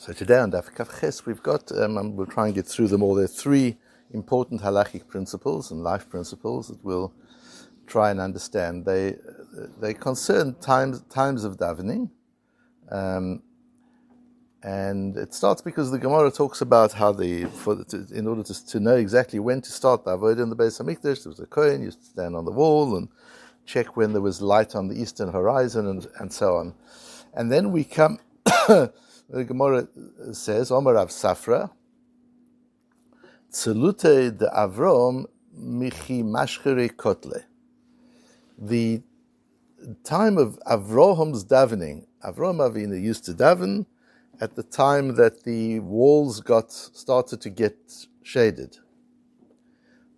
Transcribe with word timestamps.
So 0.00 0.14
today 0.14 0.38
on 0.38 0.50
Daf 0.50 0.74
Ches, 0.98 1.26
we've 1.26 1.42
got, 1.42 1.70
um, 1.72 2.16
we'll 2.16 2.26
try 2.26 2.46
and 2.46 2.54
get 2.54 2.66
through 2.66 2.88
them 2.88 3.02
all. 3.02 3.14
There 3.14 3.26
are 3.26 3.28
three 3.28 3.76
important 4.14 4.62
halachic 4.62 5.08
principles 5.08 5.70
and 5.70 5.82
life 5.82 6.08
principles 6.08 6.68
that 6.68 6.82
we'll 6.82 7.12
try 7.86 8.10
and 8.10 8.18
understand. 8.18 8.86
They, 8.86 9.16
they 9.78 9.92
concern 9.92 10.54
times, 10.54 11.02
times 11.10 11.44
of 11.44 11.58
davening. 11.58 12.08
Um, 12.90 13.42
and 14.62 15.18
it 15.18 15.34
starts 15.34 15.60
because 15.60 15.90
the 15.90 15.98
Gemara 15.98 16.30
talks 16.30 16.62
about 16.62 16.92
how 16.92 17.12
the, 17.12 17.44
the, 17.44 17.84
to, 17.90 18.06
in 18.14 18.26
order 18.26 18.42
to, 18.42 18.66
to 18.68 18.80
know 18.80 18.96
exactly 18.96 19.38
when 19.38 19.60
to 19.60 19.70
start 19.70 20.06
the 20.06 20.16
in 20.28 20.48
the 20.48 20.56
Beis 20.56 20.80
Hamikdash, 20.80 21.24
there 21.24 21.30
was 21.30 21.40
a 21.40 21.46
kohen 21.46 21.82
used 21.82 22.00
to 22.00 22.06
stand 22.06 22.34
on 22.34 22.46
the 22.46 22.52
wall 22.52 22.96
and 22.96 23.10
check 23.66 23.98
when 23.98 24.14
there 24.14 24.22
was 24.22 24.40
light 24.40 24.74
on 24.74 24.88
the 24.88 24.98
eastern 24.98 25.30
horizon 25.30 25.86
and, 25.86 26.06
and 26.20 26.32
so 26.32 26.56
on. 26.56 26.72
And 27.34 27.52
then 27.52 27.70
we 27.70 27.84
come 27.84 28.18
The 29.30 29.44
Gemara 29.44 29.86
says, 30.32 30.72
Omar 30.72 30.94
Rav 30.94 31.08
Safra, 31.08 31.70
Tzelute 33.52 34.36
de 34.36 34.50
Avrom 34.50 35.26
michi 35.56 36.24
mashchere 36.24 36.90
kotle. 36.90 37.44
The 38.58 39.02
time 40.02 40.36
of 40.36 40.58
Avraham 40.66 41.32
davening, 41.44 42.06
Avram 42.24 42.58
Avinu 42.58 43.00
used 43.00 43.24
to 43.26 43.32
daven 43.32 43.86
at 44.40 44.56
the 44.56 44.64
time 44.64 45.14
that 45.14 45.44
the 45.44 45.78
walls 45.78 46.40
got 46.40 46.72
started 46.72 47.40
to 47.42 47.50
get 47.50 47.76
shaded. 48.24 48.78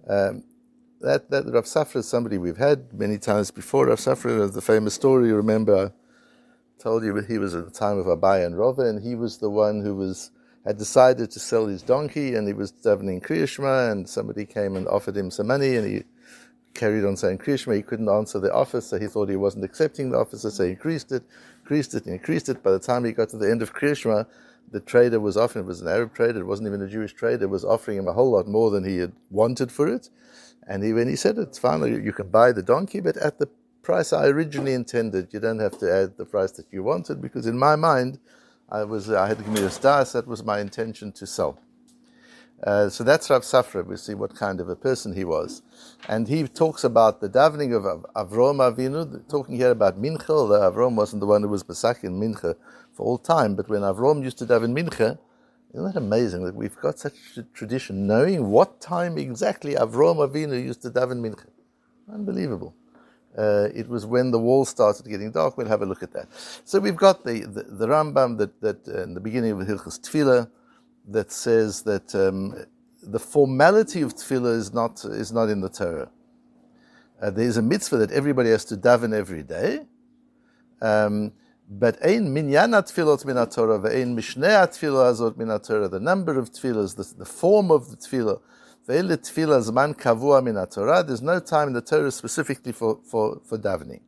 Um, 0.09 0.45
that, 1.03 1.31
that 1.31 1.45
Rav 1.53 1.65
Safra 1.65 1.97
is 1.97 2.09
somebody 2.09 2.39
we've 2.39 2.57
had 2.57 2.95
many 2.95 3.19
times 3.19 3.51
before. 3.51 3.89
Rav 3.89 3.99
Safra 3.99 4.41
is 4.41 4.53
the 4.53 4.63
famous 4.63 4.95
story, 4.95 5.33
remember, 5.33 5.93
told 6.83 7.05
you 7.05 7.17
he 7.23 7.39
was 7.39 7.55
at 7.55 7.65
the 7.65 7.71
time 7.71 7.97
of 7.99 8.07
Abaye 8.07 8.45
and 8.45 8.57
Rova, 8.57 8.89
and 8.89 9.01
he 9.01 9.15
was 9.15 9.39
the 9.39 9.51
one 9.51 9.83
who 9.83 9.95
was 9.95 10.33
had 10.65 10.79
decided 10.79 11.31
to 11.31 11.41
sell 11.41 11.67
his 11.67 11.83
donkey, 11.83 12.35
and 12.35 12.47
he 12.47 12.55
was 12.55 12.73
davening 12.73 13.25
Kriyashma, 13.25 13.91
and 13.91 14.09
somebody 14.09 14.45
came 14.45 14.77
and 14.77 14.87
offered 14.89 15.17
him 15.17 15.31
some 15.31 15.49
money, 15.49 15.77
and 15.77 15.87
he 15.87 16.05
carried 16.75 17.05
on 17.05 17.17
saying 17.17 17.39
Kriyashma. 17.39 17.77
He 17.77 17.83
couldn't 17.83 18.09
answer 18.09 18.39
the 18.41 18.53
offer, 18.53 18.81
so 18.81 18.99
he 18.99 19.07
thought 19.07 19.29
he 19.29 19.37
wasn't 19.37 19.65
accepting 19.65 20.11
the 20.11 20.19
offer, 20.19 20.37
so 20.37 20.65
he 20.65 20.71
increased 20.71 21.13
it, 21.13 21.23
increased 21.61 21.95
it, 21.95 22.05
and 22.07 22.15
increased 22.15 22.49
it. 22.49 22.63
By 22.63 22.73
the 22.73 22.79
time 22.79 23.05
he 23.05 23.13
got 23.13 23.29
to 23.31 23.37
the 23.37 23.51
end 23.51 23.63
of 23.63 23.75
Kriyashma, 23.75 24.27
the 24.71 24.81
trader 24.81 25.21
was 25.21 25.37
offering, 25.37 25.65
it 25.65 25.69
was 25.69 25.83
an 25.83 25.89
Arab 25.89 26.15
trader, 26.15 26.41
it 26.41 26.47
wasn't 26.47 26.69
even 26.69 26.83
a 26.83 26.89
Jewish 26.89 27.13
trader, 27.13 27.47
was 27.49 27.65
offering 27.65 27.99
him 27.99 28.09
a 28.09 28.13
whole 28.13 28.31
lot 28.31 28.47
more 28.49 28.71
than 28.71 28.85
he 28.85 28.99
had 28.99 29.13
wanted 29.31 29.71
for 29.71 29.87
it. 29.89 30.11
And 30.67 30.83
he, 30.83 30.93
when 30.93 31.09
he 31.09 31.17
said 31.17 31.39
it's 31.39 31.59
fine, 31.59 31.83
you 32.05 32.13
can 32.13 32.29
buy 32.29 32.53
the 32.53 32.63
donkey, 32.63 33.01
but 33.01 33.17
at 33.17 33.39
the 33.39 33.49
price 33.83 34.13
I 34.13 34.27
originally 34.27 34.75
intended. 34.75 35.33
You 35.33 35.41
don't 35.41 35.59
have 35.59 35.79
to 35.79 35.93
add 35.93 36.17
the 36.17 36.25
price 36.25 36.53
that 36.53 36.67
you 36.71 36.83
wanted 36.83 37.21
because 37.21 37.47
in 37.47 37.59
my 37.59 37.77
mind, 37.77 38.19
I 38.71 38.85
was 38.85 39.11
I 39.11 39.29
had 39.29 39.39
to 39.39 39.45
give 39.45 39.53
me 39.53 39.63
a. 39.63 39.71
So 39.71 40.05
that 40.05 40.27
was 40.27 40.43
my 40.45 40.61
intention 40.61 41.13
to 41.13 41.27
sell. 41.27 41.59
Uh, 42.65 42.89
so 42.89 43.03
that's 43.03 43.29
Rav 43.29 43.43
Safra. 43.43 43.85
We 43.85 43.97
see 43.97 44.15
what 44.15 44.37
kind 44.37 44.61
of 44.61 44.69
a 44.69 44.77
person 44.77 45.15
he 45.15 45.25
was, 45.25 45.63
and 46.09 46.29
he 46.29 46.47
talks 46.47 46.85
about 46.85 47.21
the 47.21 47.29
davening 47.29 47.75
of 47.77 48.07
Avrom 48.15 48.59
Avinu. 48.59 49.29
Talking 49.29 49.57
here 49.57 49.73
about 49.73 50.01
Mincha. 50.01 50.31
Although 50.31 50.89
wasn't 50.89 51.21
the 51.21 51.27
one 51.27 51.43
who 51.43 51.49
was 51.49 51.65
Pesach 51.65 52.05
in 52.05 52.21
Mincha 52.21 52.55
for 52.93 53.05
all 53.05 53.19
time, 53.19 53.57
but 53.57 53.69
when 53.69 53.83
Avrom 53.83 54.23
used 54.23 54.39
to 54.39 54.47
daven 54.47 54.73
Mincha, 54.79 55.19
isn't 55.75 55.85
that 55.85 55.97
amazing 55.97 56.45
that 56.45 56.55
we've 56.55 56.77
got 56.77 57.01
such 57.01 57.15
a 57.37 57.43
tradition, 57.43 58.07
knowing 58.07 58.49
what 58.49 58.81
time 58.81 59.19
exactly 59.19 59.75
Avrom 59.75 60.19
Avinu 60.27 60.63
used 60.63 60.83
to 60.83 60.91
daven 60.91 61.21
Mincha? 61.21 61.47
Unbelievable. 62.13 62.77
Uh, 63.37 63.69
it 63.75 63.89
was 63.89 64.05
when 64.05 64.31
the 64.31 64.39
wall 64.39 64.65
started 64.65 65.09
getting 65.09 65.31
dark. 65.33 65.57
We'll 65.57 65.69
have 65.69 65.83
a 65.83 65.87
look 65.87 66.03
at 66.03 66.13
that. 66.13 66.29
So 66.65 66.79
we've 66.79 66.97
got 66.97 67.25
the, 67.25 67.41
the, 67.41 67.63
the 67.63 67.87
Rambam 67.87 68.39
that, 68.39 68.61
that 68.61 68.87
uh, 68.89 69.03
in 69.03 69.15
the 69.15 69.21
beginning 69.21 69.53
of 69.53 69.59
Hilchas 69.67 70.01
Tefillah 70.01 70.51
that 71.09 71.33
says 71.33 71.83
that 71.83 72.15
um, 72.15 72.55
the 73.03 73.19
formality 73.19 74.03
of 74.03 74.15
Tefillah 74.15 74.55
is 74.57 74.73
not, 74.73 75.05
is 75.05 75.33
not 75.33 75.49
in 75.49 75.61
the 75.61 75.71
Torah. 75.71 76.11
Uh, 77.21 77.31
there 77.31 77.47
is 77.47 77.57
a 77.57 77.63
mitzvah 77.63 77.97
that 77.99 78.11
everybody 78.11 78.51
has 78.51 78.65
to 78.67 78.77
daven 78.77 79.15
every 79.15 79.43
day. 79.43 79.87
Um, 80.81 81.33
but 81.71 82.05
ein 82.05 82.35
minyana 82.35 82.83
tefillot 82.83 83.25
min 83.25 83.37
Torah, 83.49 83.79
ve'ein 83.79 84.15
mishnei 84.15 84.67
tefillah 84.69 85.13
azot 85.13 85.37
min 85.37 85.49
Torah. 85.61 85.89
The 85.89 86.01
number 86.01 86.39
of 86.39 86.51
tefillahs, 86.51 86.97
the, 86.97 87.19
the 87.19 87.25
form 87.25 87.71
of 87.71 87.91
the 87.91 87.97
tefillah, 87.97 88.41
Kavua 88.87 90.71
Torah. 90.71 91.03
There's 91.03 91.23
no 91.23 91.41
time 91.41 91.69
in 91.69 91.75
the 91.75 91.81
Torah 91.81 92.11
specifically 92.11 92.73
for, 92.73 93.01
for, 93.05 93.41
for 93.45 93.59
davening. 93.59 94.01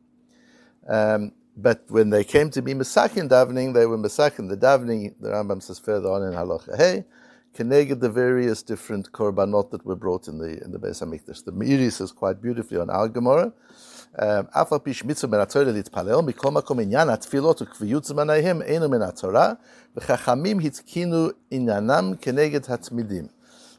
Um, 0.87 1.31
but 1.57 1.85
when 1.87 2.09
they 2.09 2.23
came 2.23 2.49
to 2.51 2.61
be 2.61 2.73
Masakin 2.73 3.29
davening, 3.29 3.73
they 3.73 3.85
were 3.85 3.97
Masakin 3.97 4.49
the 4.49 4.57
davening, 4.57 5.15
the 5.21 5.29
Rambam 5.29 5.63
says 5.63 5.79
further 5.79 6.09
on 6.09 6.23
in 6.23 6.33
Halacha 6.33 6.75
Hey, 6.77 7.05
connected 7.53 8.01
the 8.01 8.09
various 8.09 8.61
different 8.61 9.11
korbanot 9.13 9.71
that 9.71 9.85
were 9.85 9.95
brought 9.95 10.27
in 10.27 10.37
the 10.37 10.61
in 10.63 10.71
the 10.71 10.77
Beis 10.77 11.01
Hamikdash. 11.01 11.45
The 11.45 11.53
Meiri 11.53 11.89
says 11.91 12.11
quite 12.11 12.41
beautifully 12.41 12.77
on 12.77 12.89
our 12.89 13.07
Gemara, 13.07 13.53
um, 14.19 14.49
mitzvah 14.53 15.27
inyanam. 21.51 23.34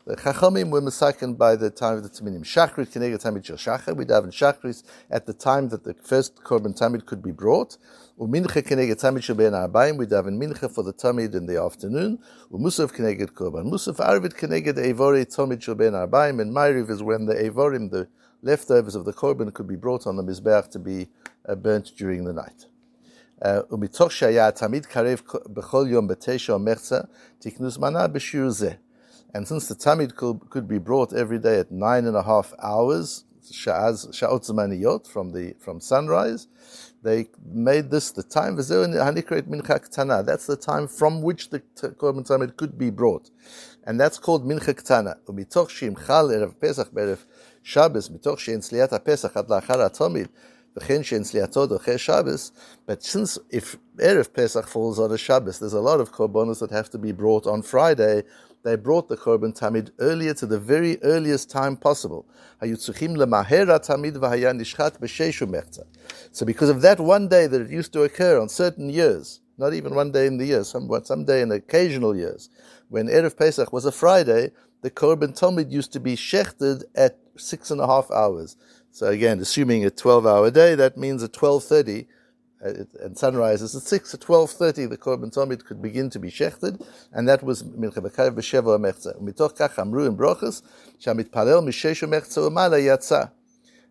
The 0.07 0.15
Chachamim 0.15 0.71
were 0.71 0.81
misakin 0.81 1.37
by 1.37 1.57
the 1.57 1.69
time 1.69 1.97
of 1.97 2.05
the 2.05 2.09
Tamidim. 2.09 2.45
Shachrit 2.45 2.93
Kinega 2.93 3.21
Tamid 3.21 3.43
Shil 3.43 3.57
Shachar. 3.57 3.97
We 3.97 4.05
daven 4.05 4.29
Shachris 4.29 4.85
at 5.11 5.27
the 5.27 5.33
time 5.33 5.69
that 5.71 5.83
the 5.83 5.95
first 5.95 6.45
Korban 6.45 6.79
Tamid 6.79 7.07
could 7.07 7.21
be 7.21 7.33
brought. 7.33 7.77
Umincha 8.17 8.63
Kinega 8.63 8.95
Tamid 8.95 9.23
Shil 9.23 9.37
Ben 9.37 9.51
Arbaim. 9.51 9.97
We 9.97 10.07
daven 10.07 10.41
Mincha 10.41 10.73
for 10.73 10.85
the 10.85 10.93
Tamid 10.93 11.35
in 11.35 11.47
the 11.47 11.61
afternoon. 11.61 12.21
Umusaf 12.53 12.95
Kineged 12.95 13.33
Korban. 13.33 13.69
Musaf 13.69 13.97
Arvid 13.99 14.35
Kineged 14.35 14.75
Evori 14.75 15.27
Tamid 15.27 15.59
Shil 15.59 15.77
Ben 15.77 15.93
Arbaim. 15.93 16.41
And 16.41 16.55
Maariv 16.55 16.89
is 16.89 17.03
when 17.03 17.27
the 17.27 17.35
Evorim, 17.35 17.91
the 17.91 18.07
leftovers 18.43 18.95
of 18.95 19.07
the 19.07 19.13
Korban, 19.13 19.53
could 19.53 19.67
be 19.67 19.75
brought 19.75 20.07
on 20.07 20.15
the 20.15 20.23
Mizbeach 20.23 20.71
to 20.71 20.79
be 20.79 21.09
uh, 21.49 21.57
burnt 21.57 21.91
during 21.97 22.23
the 22.23 22.33
night. 22.33 22.67
ומתוך 23.71 24.13
שהיה 24.13 24.49
התמיד 24.49 24.87
karev 24.87 25.21
bechol 25.55 25.87
yom 25.91 26.09
בתשע 26.09 26.55
ומחצה, 26.55 27.01
תקנו 27.39 27.71
זמנה 27.71 28.07
בשיעור 28.07 28.51
And 29.36 29.48
since 29.48 29.68
the 29.68 29.76
Tamid 29.76 30.16
could, 30.16 30.50
could 30.50 30.68
be 30.68 30.78
brought 30.78 31.14
every 31.14 31.40
day 31.40 31.60
at 31.60 31.72
nine 31.72 32.06
and 32.06 32.16
a 32.16 32.24
half 32.24 32.54
hours, 32.62 33.26
sha'ot 33.52 34.46
zamaniyot, 34.46 35.08
from 35.08 35.32
the 35.32 35.56
from 35.60 35.80
sunrise, 35.80 36.48
they 37.04 37.28
made 37.44 37.90
this 37.90 38.12
the 38.12 38.24
time. 38.24 38.56
That's 38.56 38.68
the 40.46 40.56
time 40.56 40.88
from 40.88 41.22
which 41.22 41.50
the 41.50 41.60
Korban 41.60 42.28
Tamid 42.28 42.58
could 42.58 42.78
be 42.78 42.90
brought. 42.90 43.32
And 43.84 44.00
that's 44.00 44.20
called 44.20 44.46
mincha 44.46 44.74
ktana. 44.74 45.16
ומתוך 45.28 45.72
שימחל 45.72 46.32
ערב 46.34 46.54
פסח 46.60 46.90
בערב 46.94 47.26
שבס, 47.64 48.10
מתוך 48.10 48.40
שאין 48.40 48.60
צליית 48.60 48.94
הפסח 48.94 49.38
עד 49.38 49.50
לאחר 49.50 49.82
התמיד, 49.82 50.28
but 50.77 50.85
since 53.03 53.39
if 53.51 53.79
Erev 53.97 54.33
Pesach 54.35 54.67
falls 54.67 54.99
on 54.99 55.11
a 55.11 55.17
Shabbos, 55.17 55.59
there's 55.59 55.73
a 55.73 55.81
lot 55.81 56.01
of 56.01 56.13
korbanos 56.13 56.61
that 56.61 56.71
have 56.71 56.91
to 56.91 56.99
be 56.99 57.13
brought 57.13 57.47
on 57.47 57.63
Friday. 57.63 58.25
They 58.63 58.77
brought 58.77 59.09
the 59.09 59.17
korban 59.17 59.59
tamid 59.59 59.93
earlier 60.01 60.35
to 60.35 60.45
the 60.45 60.59
very 60.59 61.03
earliest 61.03 61.49
time 61.49 61.79
possible. 61.79 62.29
So 62.61 62.93
because 66.45 66.69
of 66.69 66.83
that 66.83 67.01
one 67.01 67.29
day 67.29 67.47
that 67.47 67.63
it 67.63 67.71
used 67.71 67.95
to 67.95 68.03
occur 68.03 68.39
on 68.39 68.51
certain 68.51 68.91
years, 68.91 69.41
not 69.57 69.73
even 69.73 69.95
one 69.95 70.13
day 70.13 70.27
in 70.27 70.37
the 70.37 70.45
year, 70.45 70.63
some, 70.65 70.91
some 71.05 71.25
day 71.25 71.41
in 71.41 71.53
occasional 71.53 72.15
years, 72.15 72.51
when 72.91 73.07
Erev 73.07 73.39
Pesach 73.39 73.73
was 73.73 73.87
a 73.87 73.93
Friday, 73.93 74.51
the 74.83 74.91
korban 74.91 75.35
tamid 75.39 75.71
used 75.71 75.95
to 75.95 76.01
be 76.01 76.17
shechted 76.17 76.85
at 76.95 77.19
six 77.37 77.71
and 77.71 77.81
a 77.81 77.87
half 77.87 78.11
hours. 78.11 78.57
So 78.97 79.09
again, 79.09 79.41
assuming 79.41 79.85
a 79.85 79.91
12 79.91 80.27
hour 80.27 80.51
day, 80.51 80.75
that 80.75 80.97
means 80.97 81.23
at 81.23 81.33
12.30, 81.33 82.07
uh, 82.65 82.85
and 83.05 83.19
sunrise 83.19 83.61
is 83.61 83.77
at 83.77 83.83
6 83.83 84.15
at 84.15 84.21
12.30 84.21 84.89
the 84.89 84.97
korban 84.97 85.31
tomid 85.31 85.67
could 85.67 85.83
begin 85.83 86.09
to 86.09 86.19
be 86.19 86.31
shechted 86.31 86.83
and 87.13 87.29
that 87.29 87.43
was 87.43 87.63
milcha 87.63 87.99
b'karev 87.99 88.35
b'sheva 88.35 88.81
mechza 88.81 89.21
mitoch 89.21 89.55
kach 89.55 89.79
amru 89.79 90.07
in 90.07 90.17
brochus 90.17 90.63
shamitparel 90.99 91.63
misheshu 91.63 92.09
mechza 92.09 92.49
umala 92.49 92.81
yatsa 92.81 93.31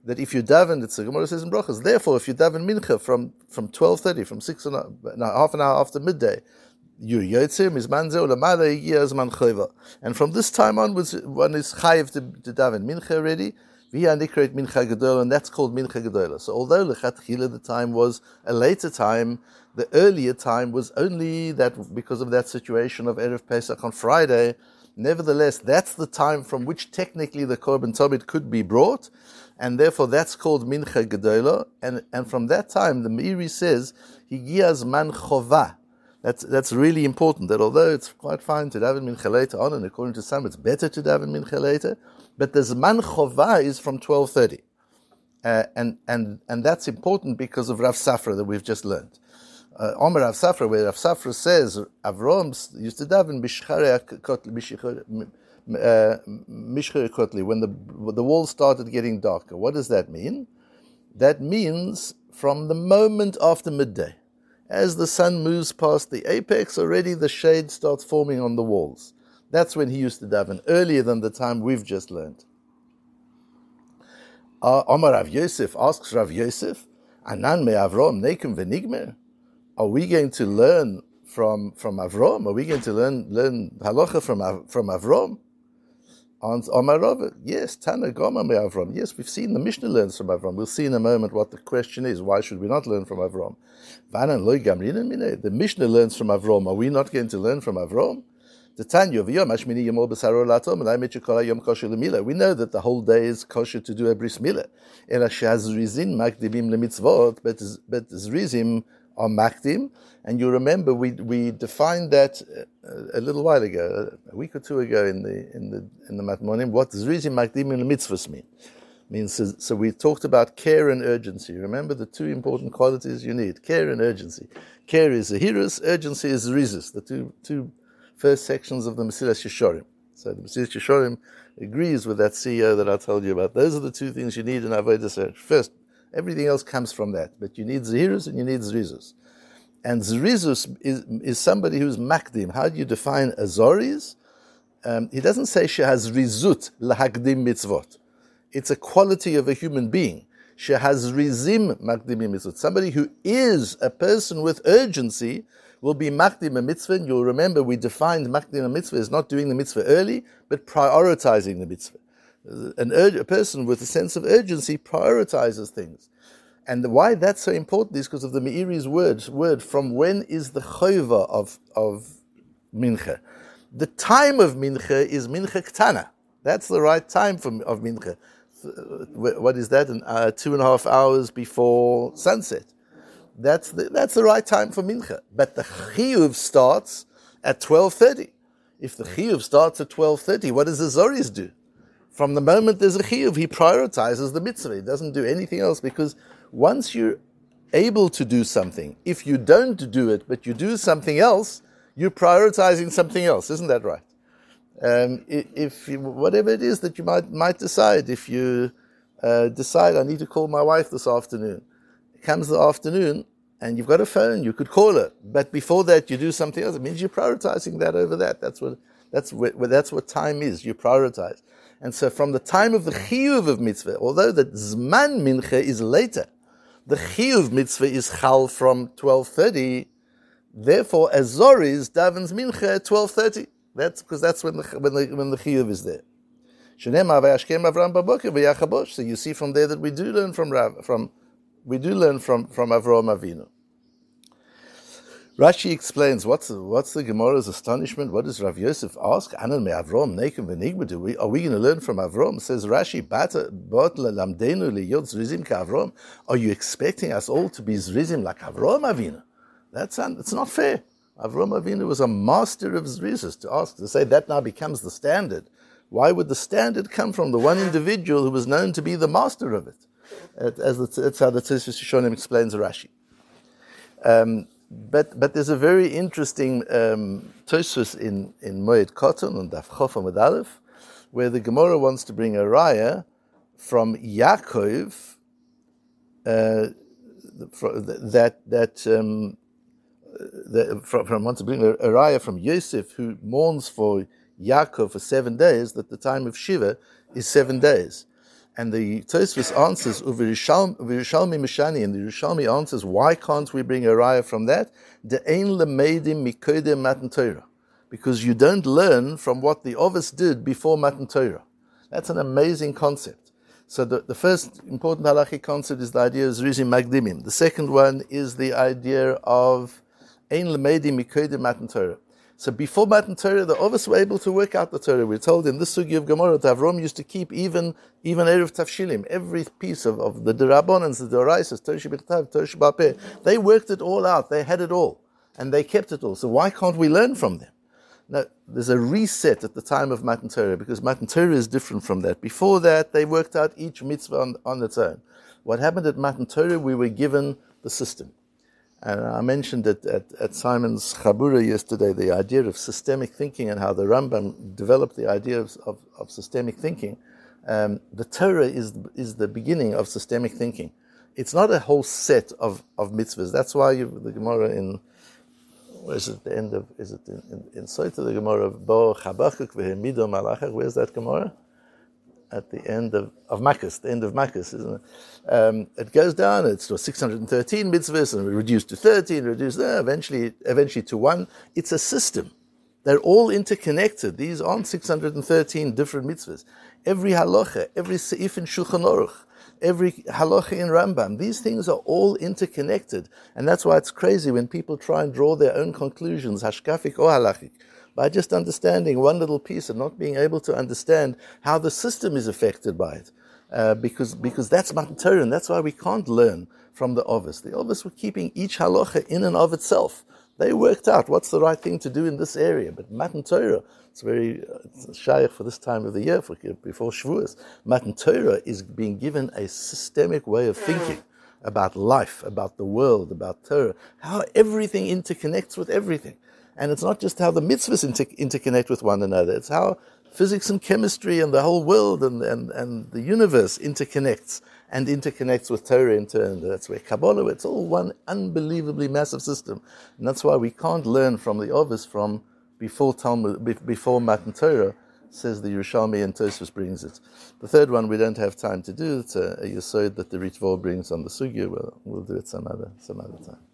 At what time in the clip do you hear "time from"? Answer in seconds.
26.07-26.63